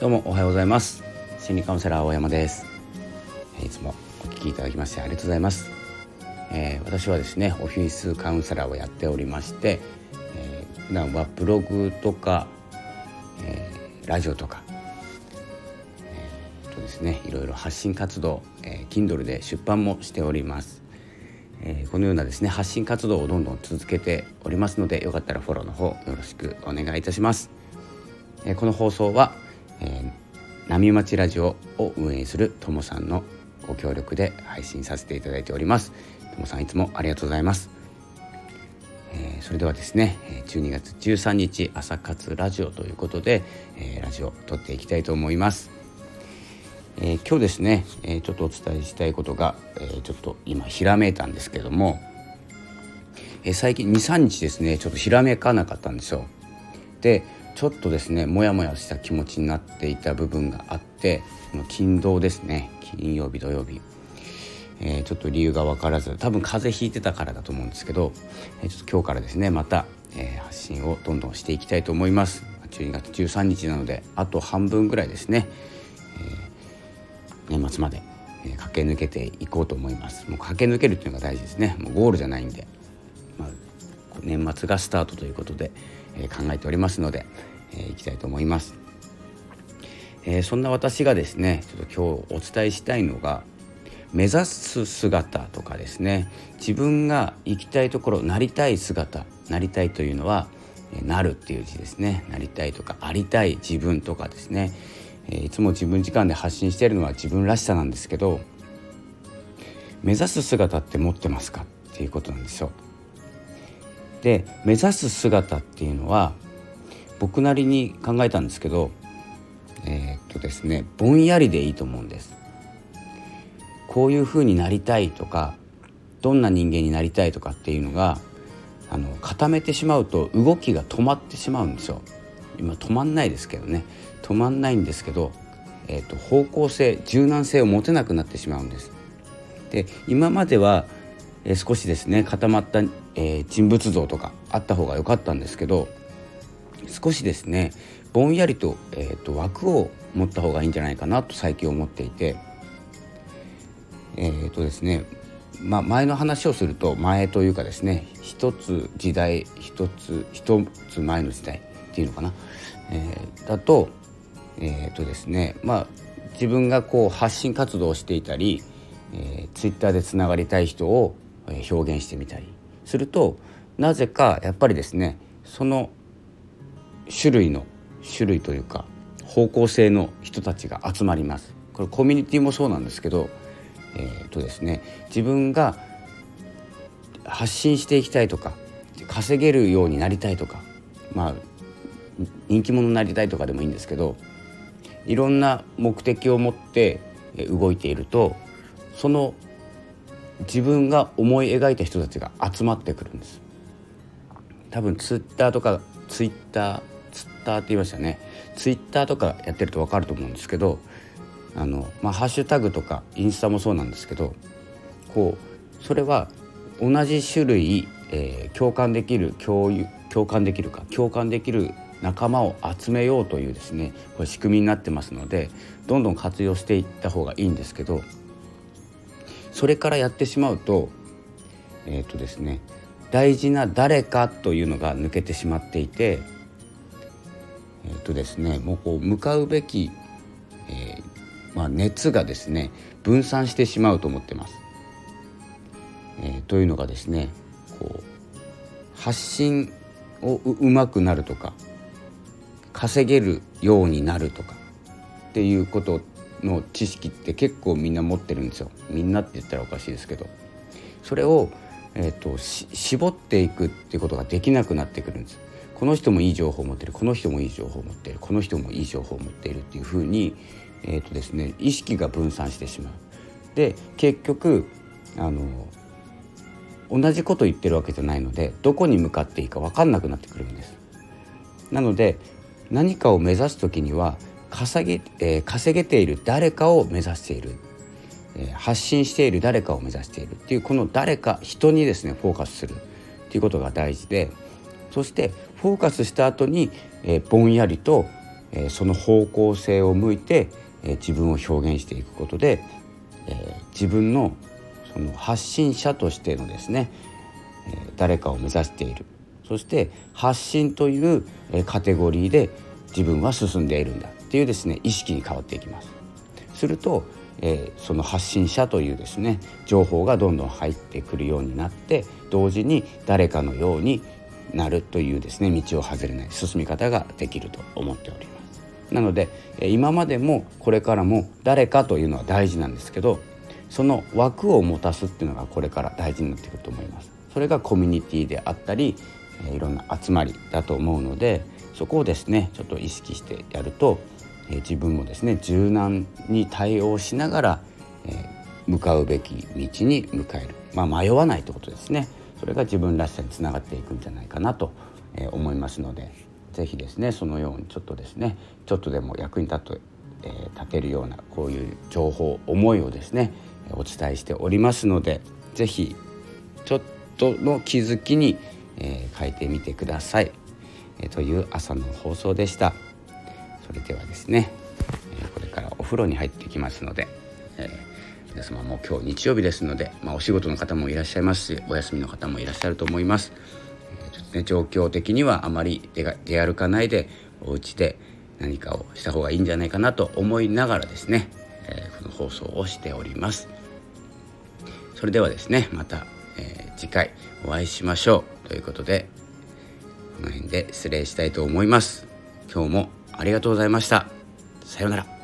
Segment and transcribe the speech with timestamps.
[0.00, 1.04] どうもおはようございます。
[1.38, 2.64] 心理カウンセラー大山です。
[3.62, 3.94] いつも
[4.24, 5.70] お聞きいただきましてありがとうございます、
[6.50, 9.78] えー、私はですねオフィスカウンセラーをやっておりまして、
[10.36, 12.46] えー、普段はブログとか、
[13.44, 14.62] えー、ラジオとか
[16.06, 20.82] えー、とですねいろいろ発信活動、えー、Kindle で出版もしております。
[21.60, 27.50] えー、このようなですね発信活動をどんどん続けておりますのでよかったらフォローの方よろしくお願いいたします、
[28.46, 29.34] えー、この放送は、
[29.80, 33.24] えー、波町ラジオを運営するともさんの
[33.66, 35.92] ご協力で配信させていただいております。
[36.34, 37.70] ともさんいつもありがとうございます、
[39.12, 40.16] えー、それではですね
[40.46, 43.42] 12月13日朝活ラジオということで、
[43.76, 45.70] えー、ラジオを撮っていきたいと思います。
[47.02, 51.98] えー、今日ですね、え、ちょっとお伝えしたいことが、え、ちょっと今ひらめいたんですけども、
[53.42, 56.26] え最近23日ですねちょっとひらめかなかったんですよ。
[57.00, 61.22] でちょっとですねモヤモヤした気持ちになっていた部分があって
[61.68, 63.80] 金土ですね金曜日土曜日、
[64.80, 68.12] えちょっと理由が分からず多分風邪ひいてたからだと思うんですけど、
[68.62, 72.44] えちょっと今日からですねまた、え発信をどんどんしていきたいと思います。
[72.70, 75.46] 12月13日なのであと半分ぐらいですね。
[77.48, 78.02] え年末まで、
[78.44, 82.66] え駆け抜けていこうと思いますもう駆け抜けるっていうのが大事ですねもうゴールじゃないんで、
[84.22, 85.70] 年末がスタートということで、
[86.16, 87.26] え考えておりますので、
[87.72, 88.74] えー、いきたいと思います、
[90.24, 93.42] えー、そんな私がですねちょっと今日お伝えしたいのが
[94.12, 100.48] 目指す姿とかですね自分が行きたいところなりたい姿なりたいというのは
[101.04, 102.24] なるっていう字ですね。
[102.28, 104.72] なりたいとかありたい自分とかですね。
[105.28, 108.40] えいつも自分時間で発信しているのは自分らしさなんですけど
[110.02, 111.62] 目指す姿って持ってますか？
[111.92, 112.72] っていうことなんですよ。
[114.22, 116.32] で目指す姿っていうのは
[117.18, 118.90] 僕なりに考えたんですけど
[119.84, 122.34] えー、っとですねぼんやりでいいと思うんです。
[123.88, 125.56] こういうふうになりたいとか
[126.22, 128.18] どんな人間になりたいとかっていうのが
[128.88, 132.00] あの固めてしまうと動きが止まってしまうんですよ。
[132.58, 133.84] 今止まんないですけどね
[134.22, 135.32] 止まんないんですけど、
[135.88, 138.92] えーと、方向性柔軟性を持てなくなってしまうんです。
[139.70, 140.84] で今までは、
[141.44, 142.82] えー、少しですね固まった、
[143.14, 145.88] えー、人物像とかあった方が良かったんですけど
[146.88, 147.72] 少しですね
[148.12, 152.36] ぼんやりと,、えーと、枠を持った方がいいんじゃないかなと最近思っていて
[154.16, 155.04] えっ、ー、とですね
[155.62, 162.32] まあ、前の話をすると前というかですね一つ時代一つ一つ前の時代っていうのかな、
[162.90, 163.90] えー、だと
[164.58, 165.86] えっ、ー、とですねまあ
[166.32, 168.62] 自分がこう発信活動をしていたり、
[169.12, 171.14] えー、ツイッターでつながりたい人を
[171.70, 172.48] 表現してみたり
[172.84, 173.38] すると
[173.78, 175.90] なぜかやっぱりですねその
[177.10, 177.64] 種類の
[178.16, 178.84] 種類というか
[179.24, 181.54] 方向性の人たちが集まります。
[181.72, 183.30] これコミュニティもそうなんですけど、
[183.96, 185.76] えー、とですね自分が
[187.24, 188.52] 発信していきたいとか
[189.08, 190.60] 稼げるようになりたいとか
[191.14, 191.34] まあ
[192.48, 194.16] 人気者になりたいとかでもいいんですけど
[195.06, 197.00] いろんな目的を持って
[197.48, 198.36] 動いていると
[198.94, 199.34] その
[200.40, 203.40] 自分が思い描いた人たちが集まってくるんです。
[204.70, 208.18] 多分ツイッターとかツイッターツッターって言いましたね。
[208.56, 210.78] ツイッターとかやってると分かると思うんですけど
[211.56, 214.34] あの、まあ、ハッシュタグとかインスタもそうなんですけど
[215.14, 215.36] こ
[215.80, 216.28] うそれは
[216.80, 221.70] 同じ種類、えー、共感できる共有共感できるか共感できる
[222.02, 225.50] 仲間を集めようというですねこれ仕組みになってますので
[225.86, 228.02] どんどん活用していった方がいいんですけど
[229.60, 230.88] それからやってしまうと
[231.84, 232.60] えっ、ー、とですね
[233.10, 236.22] 大事な誰かというのが抜けてしまっていて
[237.84, 239.90] えっ、ー、とですねもうこう向かうべき、
[240.70, 241.02] えー、
[241.54, 242.70] まあ、熱がですね
[243.02, 244.54] 分散してしまうと思ってます。
[246.22, 247.28] えー、というのがですね
[247.78, 248.02] こう
[248.98, 249.74] 発信
[250.22, 251.52] をうまくなるとか
[252.72, 254.54] 稼げるようになるとか
[255.28, 256.00] っていうこと
[256.42, 258.70] の知識って結構みんな持ってるんですよ。
[258.88, 260.26] みんなって言ったらおかしいですけど。
[261.02, 261.50] それを、
[261.94, 265.38] えーと、絞っていくっていうことができなくなってくるんです。
[265.74, 266.92] この人もいい情報を持ってる。
[266.92, 268.18] この人もいい情報を持ってる。
[268.20, 270.36] この人もいい情報を持っているっていうふうに、
[270.82, 272.92] えーとですね、意識が分散してしまう。
[273.54, 274.66] で結局
[275.16, 275.42] あの
[276.90, 280.76] 同じこと言ってるわけじゃないのでどこに向かっていいか分かんなくなってくるんです。
[281.70, 282.18] なので
[282.70, 284.16] 何かを目指す時には
[284.50, 287.56] 稼げ,、えー、稼げている誰かを目指している、
[288.36, 292.74] えー、発信している誰かを目指しているっていうこの誰か人にですねフォーカスする。
[292.74, 294.30] っていうことが大事で。
[294.90, 295.32] そして
[295.62, 296.70] フォーカスした後に、
[297.04, 298.06] えー、ぼんやりと
[298.52, 300.48] えー、その方向性を向いて、
[300.82, 302.62] えー、自分を表現していくことで、
[303.26, 304.32] えー、自分の
[304.92, 306.90] その発信者としてのですね、
[307.68, 309.04] えー、誰かを目指している。
[309.46, 311.24] そして発信という、
[311.66, 312.50] カテゴリーで
[312.90, 314.08] 自分は進んでいるんだ。
[314.30, 315.88] っていうですね意識に変わっていきます。
[316.54, 317.02] すると、
[317.42, 324.02] えー、その発信者というですね情報がどんどん入ってくるようになって同時に誰かのように
[324.54, 328.94] なるというですね道を外れない進み方ができると思っております。
[328.94, 329.28] なので
[329.62, 333.18] 今までもこれからも誰かというのは大事なんですけど
[333.68, 337.10] その枠を持たすっていうのがこれから大事になってくると思います。
[337.34, 338.94] それがコミュニティであったり
[339.52, 341.42] いろんな集まりだと思うので
[341.74, 343.98] そこをですねちょっと意識してやると
[344.56, 347.60] 自分もですね柔軟に対応しながら
[348.66, 352.08] 向かうべき道に向かえる、まあ、迷わないってことですね。
[352.40, 354.72] それが自分らしさにつながっていくんじゃないかなと
[355.30, 356.10] 思いますので
[356.52, 359.80] 是非ですねそのようにちょっとですねちょっとでも役に立て,、
[360.22, 363.32] え、立てるようなこういう情報思いをですね
[363.72, 365.20] お伝えしておりますので
[365.54, 365.94] 是非
[366.64, 366.80] ちょっ
[367.18, 368.38] との気づきに、
[368.78, 370.32] え、変えてみてください、
[371.00, 372.72] え、という朝の放送でした。
[373.70, 374.50] それではですね、
[375.22, 377.06] えこれからお風呂に入ってきますので、
[377.56, 377.70] え
[378.32, 383.32] 皆様も今日日曜日ですので、まあ、お仕事の方もいらっしゃいますしお休みの方もいらっしゃると思います。
[384.12, 387.08] ちょっとね、状況的にはあまり出出歩かないで
[387.42, 387.96] お家で
[388.40, 391.28] 何かをした方がいいんじゃないかなと思いながらですね、
[391.68, 393.48] えー、この放送をしております。
[394.96, 396.06] それではですねまた、
[396.38, 397.12] えー、次回
[397.46, 399.08] お会いしましょうということで
[400.16, 402.08] この辺で失礼したいと思います。
[402.52, 404.06] 今日もありがとうございました。
[404.64, 405.19] さようなら。